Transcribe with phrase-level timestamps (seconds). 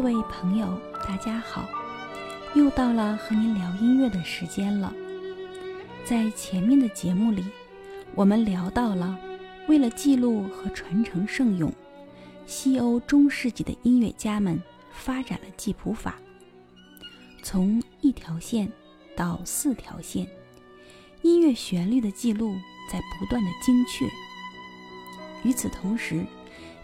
[0.00, 0.78] 各位朋友，
[1.08, 1.68] 大家好！
[2.54, 4.94] 又到了和您聊音乐的时间了。
[6.04, 7.44] 在前面的节目里，
[8.14, 9.18] 我们聊到了
[9.66, 11.72] 为了记录和传承圣咏，
[12.46, 16.14] 西欧中世纪的音乐家们发展了记谱法，
[17.42, 18.70] 从一条线
[19.16, 20.28] 到四条线，
[21.22, 22.54] 音乐旋律的记录
[22.88, 24.06] 在不断的精确。
[25.42, 26.24] 与此同时，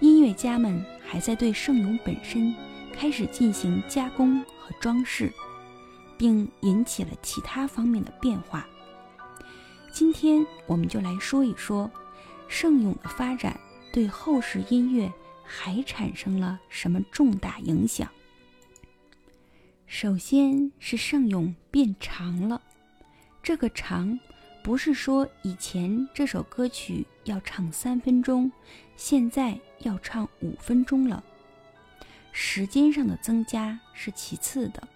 [0.01, 2.53] 音乐家们还在对圣咏本身
[2.95, 5.33] 开始进行加工和装饰，
[6.17, 8.67] 并引起了其他方面的变化。
[9.93, 11.91] 今天我们就来说一说
[12.49, 13.59] 圣咏的发展
[13.93, 15.13] 对后世音乐
[15.45, 18.09] 还产生了什么重大影响。
[19.87, 22.63] 首先是圣咏变长了，
[23.43, 24.19] 这个长。
[24.63, 28.51] 不是说以前这首歌曲要唱三分钟，
[28.97, 31.23] 现在要唱五分钟了。
[32.37, 34.89] 时间上的增加是其次的，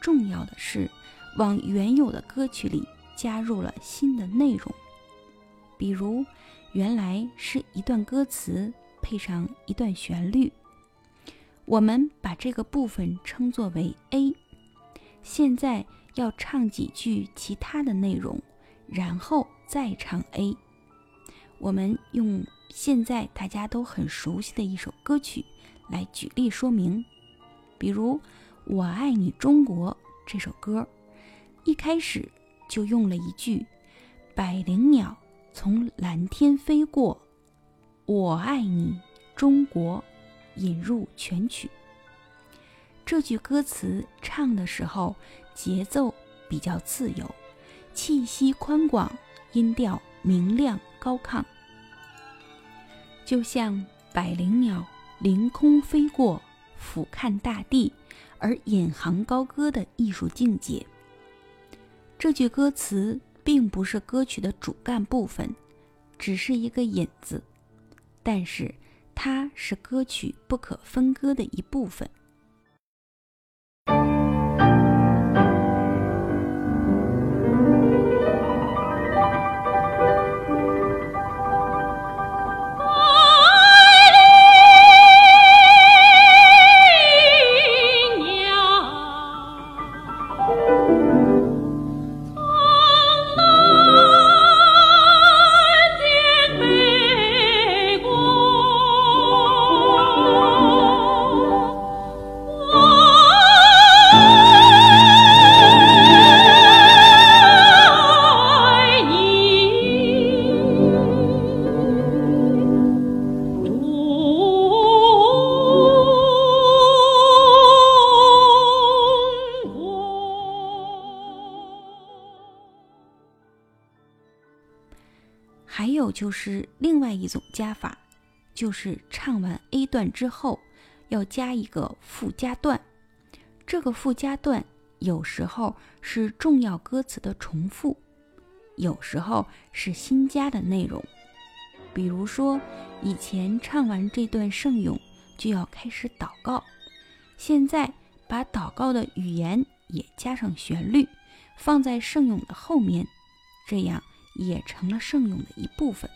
[0.00, 0.90] 重要的是
[1.38, 2.82] 往原有的歌曲里
[3.16, 4.74] 加入了新的内容。
[5.78, 6.26] 比如，
[6.72, 10.52] 原来是一段歌词配上一段旋律，
[11.66, 14.34] 我们把这个部分称作为 A，
[15.22, 15.86] 现在
[16.16, 18.42] 要唱几句其他的内容。
[18.88, 20.56] 然后再唱 A。
[21.58, 25.44] 我们用现在大家都很熟悉的一首歌曲
[25.88, 27.04] 来举例说明，
[27.78, 28.14] 比如
[28.66, 29.90] 《我爱你中国》
[30.26, 30.86] 这首歌，
[31.64, 32.28] 一开始
[32.68, 33.64] 就用了一句
[34.34, 35.16] “百灵鸟
[35.52, 37.20] 从蓝天飞过，
[38.04, 39.00] 我爱你
[39.34, 40.02] 中国”，
[40.56, 41.70] 引入全曲。
[43.04, 45.14] 这句歌词唱的时候
[45.54, 46.12] 节奏
[46.48, 47.34] 比较自由。
[47.94, 49.10] 气息宽广，
[49.52, 51.42] 音调明亮高亢，
[53.24, 54.84] 就像百灵鸟
[55.18, 56.42] 凌空飞过，
[56.76, 57.92] 俯瞰大地
[58.38, 60.86] 而引吭高歌的艺术境界。
[62.18, 65.54] 这句歌词并不是歌曲的主干部分，
[66.18, 67.42] 只是一个引子，
[68.22, 68.74] 但是
[69.14, 72.08] 它是歌曲不可分割的一部分。
[126.16, 127.98] 就是另外一种加法，
[128.54, 130.58] 就是唱完 A 段之后
[131.10, 132.80] 要加一个附加段。
[133.66, 134.64] 这个附加段
[134.98, 137.94] 有时候是重要歌词的重复，
[138.76, 141.04] 有时候是新加的内容。
[141.92, 142.58] 比如说，
[143.02, 144.98] 以前唱完这段圣咏
[145.36, 146.64] 就要开始祷告，
[147.36, 147.92] 现在
[148.26, 151.06] 把祷告的语言也加上旋律，
[151.58, 153.06] 放在圣咏的后面，
[153.68, 154.02] 这样。
[154.38, 156.10] 也成了圣咏的一部分。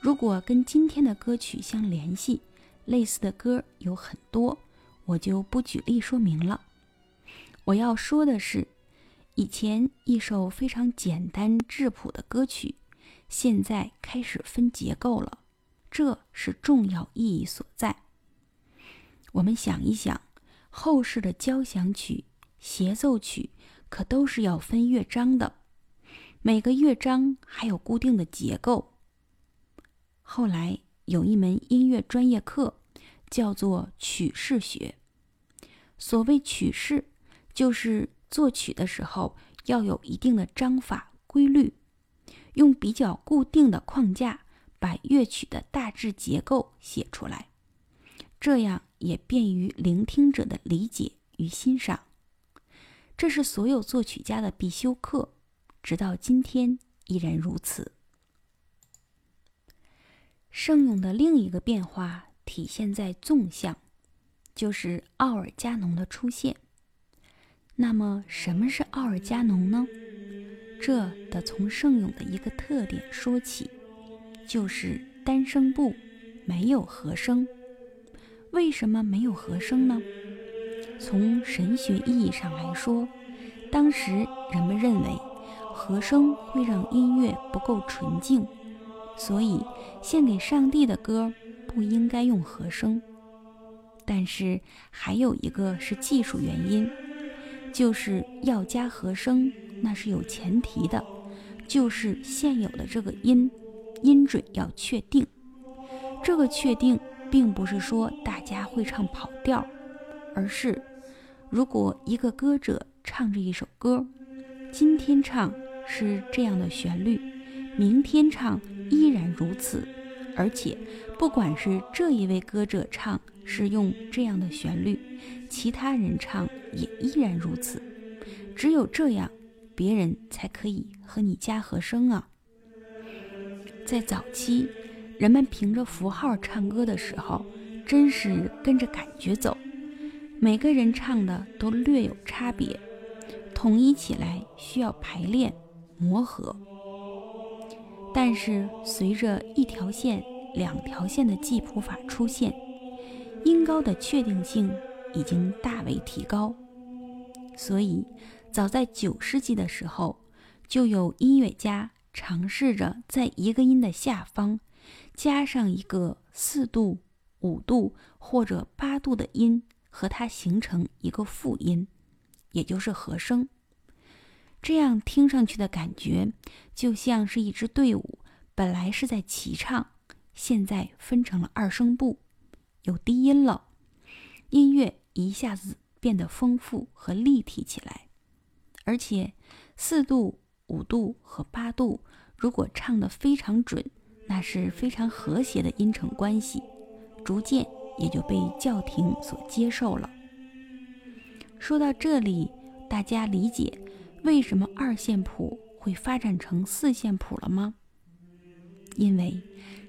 [0.00, 2.40] 如果跟今天的歌曲相联系，
[2.84, 4.58] 类似的歌有很多，
[5.04, 6.60] 我就不举例说明了。
[7.64, 8.66] 我要说的是，
[9.36, 12.74] 以前一首非常简单质朴的歌曲，
[13.28, 15.38] 现在开始分结构了，
[15.90, 17.96] 这是重要意义所在。
[19.30, 20.20] 我们想一想，
[20.70, 22.24] 后世的交响曲、
[22.58, 23.50] 协奏曲
[23.88, 25.54] 可都是要分乐章的。
[26.44, 28.94] 每个乐章还有固定的结构。
[30.22, 32.80] 后来有一门音乐专业课，
[33.30, 34.96] 叫做曲式学。
[35.98, 37.12] 所谓曲式，
[37.54, 39.36] 就是作曲的时候
[39.66, 41.74] 要有一定的章法规律，
[42.54, 44.40] 用比较固定的框架
[44.80, 47.50] 把乐曲的大致结构写出来，
[48.40, 52.00] 这样也便于聆听者的理解与欣赏。
[53.16, 55.34] 这是所有作曲家的必修课。
[55.82, 57.92] 直到今天依然如此。
[60.50, 63.76] 圣咏的另一个变化体现在纵向，
[64.54, 66.54] 就是奥尔加农的出现。
[67.74, 69.86] 那么，什么是奥尔加农呢？
[70.80, 73.70] 这得从圣咏的一个特点说起，
[74.46, 75.94] 就是单声部
[76.44, 77.48] 没有和声。
[78.50, 80.00] 为什么没有和声呢？
[81.00, 83.08] 从神学意义上来说，
[83.70, 84.12] 当时
[84.52, 85.08] 人们认为
[85.72, 88.46] 和声会让音乐不够纯净，
[89.16, 89.64] 所以
[90.00, 91.32] 献给上帝的歌
[91.66, 93.00] 不应该用和声。
[94.04, 94.60] 但是
[94.90, 96.88] 还有一个是技术原因，
[97.72, 101.04] 就是要加和声，那是有前提的，
[101.66, 103.50] 就是现有的这个音
[104.02, 105.26] 音准要确定。
[106.22, 106.98] 这个确定。
[107.30, 109.66] 并不是说大家会唱跑调，
[110.34, 110.82] 而是
[111.48, 114.06] 如果一个歌者唱着一首歌，
[114.72, 115.54] 今天唱
[115.86, 117.20] 是这样的旋律，
[117.76, 118.58] 明天唱
[118.90, 119.86] 依然如此，
[120.34, 120.76] 而且
[121.18, 124.98] 不管是这一位歌者唱是用这样的旋律，
[125.48, 127.82] 其他人唱也依然如此，
[128.56, 129.30] 只有这样，
[129.74, 132.26] 别人才可以和你加和声啊。
[133.86, 134.68] 在早期。
[135.18, 137.46] 人们凭着符号唱歌的时候，
[137.86, 139.56] 真是跟着感觉走。
[140.40, 142.76] 每个人唱的都略有差别，
[143.62, 145.54] 统一起来需要排练
[145.96, 146.56] 磨合。
[148.12, 150.20] 但是随着一条线、
[150.56, 152.52] 两条线的记谱法出现，
[153.44, 154.68] 音高的确定性
[155.14, 156.52] 已经大为提高。
[157.56, 158.04] 所以，
[158.50, 160.16] 早在九世纪的时候，
[160.66, 164.58] 就有音乐家尝试着在一个音的下方。
[165.14, 166.98] 加上一个四度、
[167.42, 171.86] 五度或者八度的音，和它形成一个复音，
[172.50, 173.48] 也就是和声。
[174.62, 176.32] 这样听上去的感觉，
[176.74, 178.20] 就像是一支队伍
[178.54, 179.88] 本来是在齐唱，
[180.34, 182.20] 现在分成了二声部，
[182.84, 183.64] 有低音了，
[184.50, 188.08] 音乐一下子变得丰富和立体起来。
[188.84, 189.32] 而且
[189.76, 190.38] 四度、
[190.68, 192.00] 五度和八度，
[192.36, 193.84] 如果唱得非常准。
[194.28, 196.62] 那是非常和谐的音程关系，
[197.24, 197.66] 逐渐
[197.98, 200.08] 也就被教廷所接受了。
[201.58, 202.48] 说到这里，
[202.88, 203.76] 大家理解
[204.22, 207.74] 为什么二线谱会发展成四线谱了吗？
[208.96, 209.40] 因为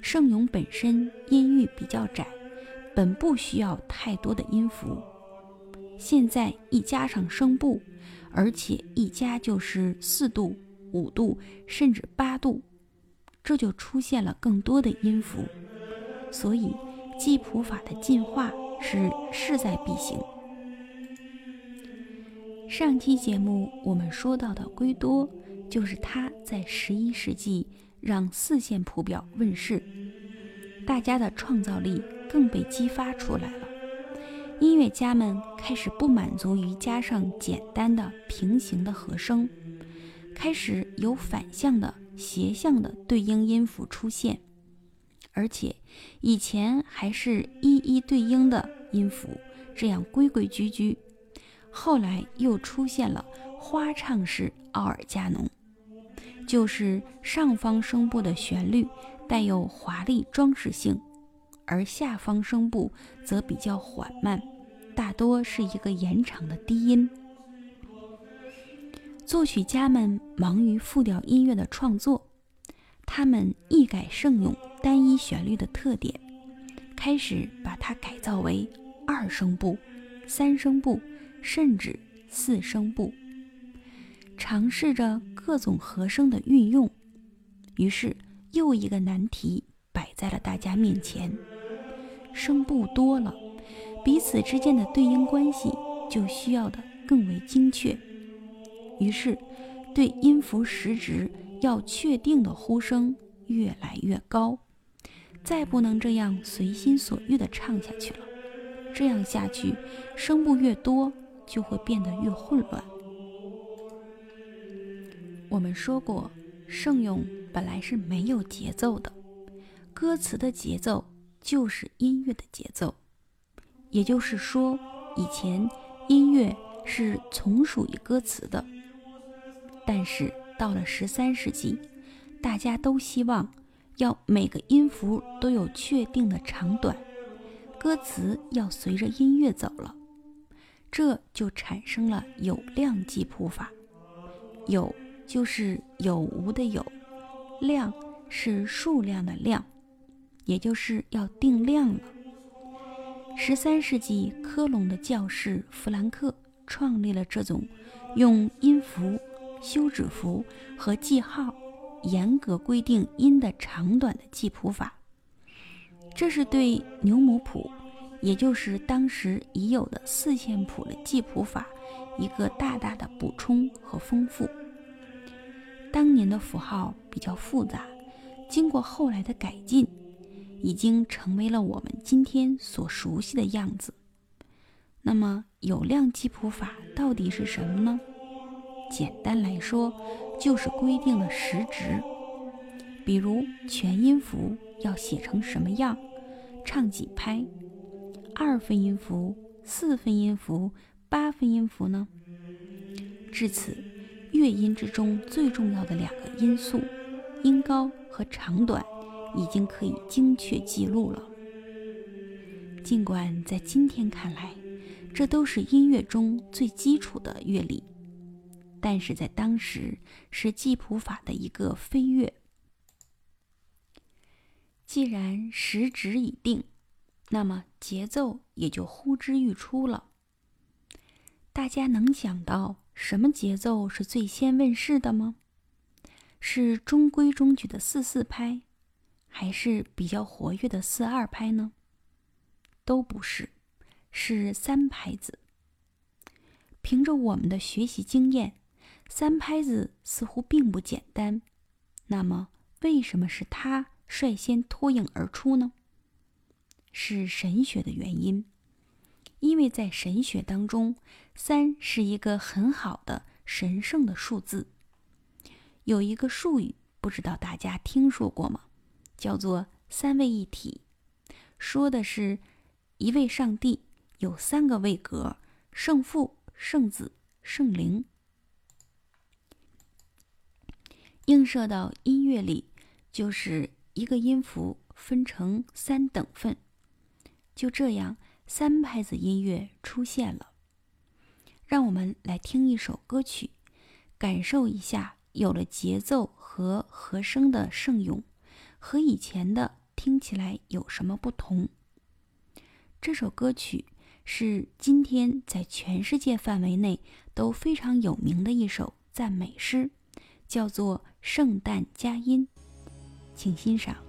[0.01, 2.25] 圣咏本身音域比较窄，
[2.95, 5.01] 本不需要太多的音符，
[5.99, 7.81] 现在一加上声部，
[8.31, 10.55] 而且一加就是四度、
[10.93, 11.37] 五度，
[11.67, 12.61] 甚至八度。
[13.43, 15.43] 这就出现了更多的音符，
[16.31, 16.73] 所以
[17.19, 20.17] 记谱法的进化是势在必行。
[22.73, 25.29] 上期节目我们说到的圭多，
[25.69, 27.67] 就是他在十一世纪
[28.01, 29.79] 让四线谱表问世，
[30.83, 33.67] 大家的创造力更被激发出来了。
[34.59, 39.47] 音乐家们开始不满足于加上简单的平行的和声，
[40.33, 41.93] 开始有反向的。
[42.15, 44.39] 斜向的对应音符出现，
[45.33, 45.75] 而且
[46.21, 49.29] 以前还是一一对应的音符，
[49.75, 50.97] 这样规规矩矩。
[51.75, 53.25] 后来又出现了
[53.57, 55.49] 花唱式奥尔加农，
[56.47, 58.87] 就是上方声部的旋律
[59.27, 60.97] 带有华丽装饰性，
[61.65, 62.91] 而下方声部
[63.25, 64.39] 则比较缓慢，
[64.95, 67.09] 大多是一个延长的低音。
[69.25, 72.21] 作曲家们忙于复调音乐的创作，
[73.05, 76.13] 他们一改圣咏单一旋律的特点，
[76.95, 78.69] 开始把它改造为
[79.07, 79.77] 二声部、
[80.27, 80.99] 三声部，
[81.43, 83.13] 甚至四声部，
[84.37, 86.89] 尝试着各种和声的运用。
[87.75, 88.15] 于是，
[88.53, 91.37] 又一个难题摆在了大家面前：
[92.33, 93.35] 声部多了，
[94.03, 95.69] 彼此之间的对应关系
[96.09, 97.95] 就需要的更为精确。
[98.99, 99.37] 于是，
[99.93, 101.29] 对音符时值
[101.61, 103.15] 要确定的呼声
[103.47, 104.57] 越来越高，
[105.43, 108.19] 再不能这样随心所欲地唱下去了。
[108.95, 109.73] 这样下去，
[110.15, 111.11] 声部越多，
[111.53, 112.83] 就会变得越混乱。
[115.49, 116.31] 我们说过，
[116.67, 119.13] 圣咏本来是没有节奏的，
[119.93, 121.05] 歌词的节奏
[121.39, 122.95] 就是音乐的节奏。
[123.91, 124.79] 也就是说，
[125.15, 125.69] 以前
[126.09, 126.55] 音乐
[126.85, 128.65] 是从属于歌词的。
[129.85, 131.77] 但是到了十三世纪，
[132.41, 133.47] 大家都希望
[133.97, 136.97] 要每个音符都有确定的长短，
[137.79, 139.93] 歌词要随着音乐走了，
[140.93, 143.71] 这就产生了有量记谱法。
[144.67, 144.93] 有
[145.25, 146.85] 就是有无的有，
[147.59, 147.91] 量
[148.29, 149.65] 是数量的量，
[150.45, 151.99] 也就是要定量了。
[153.35, 156.31] 十三世纪，科隆的教士弗兰克
[156.67, 157.67] 创立了这种
[158.15, 159.19] 用音符。
[159.63, 160.43] 休止符
[160.77, 161.55] 和记号
[162.03, 164.93] 严格规定音的长短的记谱法，
[166.13, 167.71] 这是对牛姆谱
[168.23, 171.67] 也就是当时已有的四线谱的记谱法
[172.17, 174.49] 一个大大的补充和丰富。
[175.91, 177.85] 当年的符号比较复杂，
[178.47, 179.85] 经过后来的改进，
[180.61, 183.93] 已经成为了我们今天所熟悉的样子。
[185.01, 187.99] 那么有量记谱法到底是什么呢？
[188.89, 189.93] 简单来说，
[190.39, 192.01] 就是规定了时值，
[193.05, 195.97] 比如全音符要写成什么样，
[196.63, 197.43] 唱几拍，
[198.35, 200.71] 二分音符、四分音符、
[201.07, 202.07] 八分音符呢？
[203.31, 203.77] 至此，
[204.31, 206.81] 乐音之中最重要的两个因素，
[207.43, 208.83] 音高和长短，
[209.35, 211.21] 已经可以精确记录了。
[212.83, 214.53] 尽管在今天看来，
[215.13, 217.83] 这都是音乐中最基础的乐理，
[218.81, 219.97] 但是在当时
[220.31, 222.33] 是记谱法的一个飞跃。
[224.85, 226.63] 既然时值已定，
[227.33, 230.03] 那么节奏也就呼之欲出了。
[231.51, 235.33] 大家能想到什么节奏是最先问世的吗？
[236.39, 238.61] 是中规中矩的四四拍，
[239.27, 241.71] 还是比较活跃的四二拍呢？
[242.85, 243.49] 都不是。
[244.11, 245.39] 是三拍子。
[246.83, 248.59] 凭着我们的学习经验，
[249.09, 251.41] 三拍子似乎并不简单。
[252.05, 252.49] 那么，
[252.81, 255.71] 为什么是它率先脱颖而出呢？
[256.93, 258.45] 是神学的原因。
[259.41, 260.95] 因为在神学当中，
[261.35, 264.67] 三是一个很好的神圣的数字。
[265.83, 268.61] 有一个术语，不知道大家听说过吗？
[269.17, 270.79] 叫做三位一体，
[271.59, 272.39] 说的是
[272.99, 273.81] 一位上帝。
[274.19, 275.35] 有三个位格：
[275.73, 278.05] 圣父、圣子、圣灵。
[281.25, 282.69] 映射到音乐里，
[283.11, 286.55] 就是一个音符分成三等份。
[287.55, 288.17] 就这样，
[288.47, 290.51] 三拍子音乐出现了。
[291.65, 293.51] 让我们来听一首歌曲，
[294.17, 298.23] 感受一下有了节奏和和声的圣咏，
[298.79, 301.69] 和以前的听起来有什么不同？
[303.01, 303.85] 这首歌曲。
[304.25, 307.01] 是今天在全世界范围内
[307.33, 309.91] 都非常有名的一首赞美诗，
[310.47, 312.47] 叫做《圣诞佳音》，
[313.35, 314.02] 请欣赏。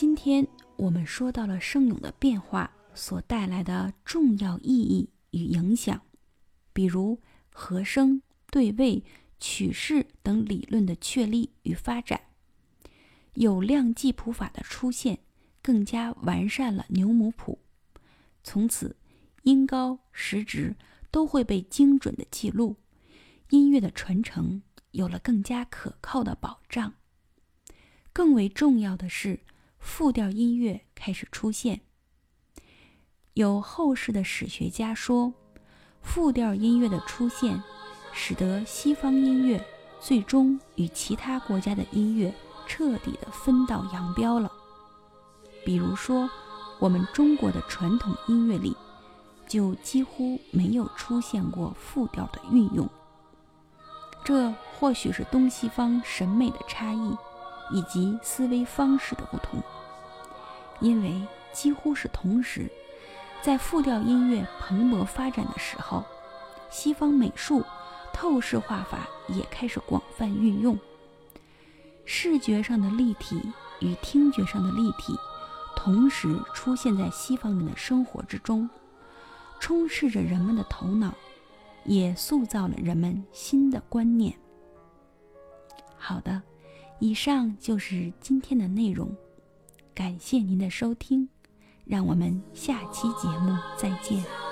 [0.00, 6.00] 今天我们说到了圣咏的变化所带来的重要意义与影响，
[6.72, 7.20] 比如
[7.52, 9.04] 和声、对位、
[9.38, 12.18] 曲式等理论的确立与发展，
[13.34, 15.18] 有量记谱法的出现，
[15.60, 17.58] 更加完善了牛姆谱。
[18.42, 18.96] 从此，
[19.42, 20.74] 音高、时值
[21.10, 22.76] 都会被精准的记录，
[23.50, 26.94] 音乐的传承有了更加可靠的保障。
[28.14, 29.40] 更为重要的是。
[29.80, 31.80] 复调音乐开始出现。
[33.34, 35.32] 有后世的史学家说，
[36.02, 37.60] 复调音乐的出现
[38.12, 39.64] 使得西方音乐
[40.00, 42.32] 最终与其他国家的音乐
[42.66, 44.50] 彻底的分道扬镳了。
[45.64, 46.28] 比如说，
[46.78, 48.76] 我们中国的传统音乐里，
[49.46, 52.88] 就几乎没有出现过复调的运用。
[54.24, 57.16] 这或许是东西方审美的差异，
[57.70, 59.62] 以及思维方式的不同。
[60.80, 61.20] 因为
[61.52, 62.70] 几乎是同时，
[63.42, 66.04] 在复调音乐蓬勃发展的时候，
[66.70, 67.64] 西方美术
[68.12, 70.78] 透视画法也开始广泛运用。
[72.04, 73.40] 视觉上的立体
[73.80, 75.14] 与听觉上的立体。
[75.76, 78.68] 同时出现在西方人的生活之中，
[79.58, 81.14] 充斥着人们的头脑，
[81.84, 84.34] 也塑造了人们新的观念。
[85.96, 86.42] 好的，
[87.00, 89.10] 以上就是今天的内容，
[89.94, 91.28] 感谢您的收听，
[91.86, 94.49] 让我们下期节目再见。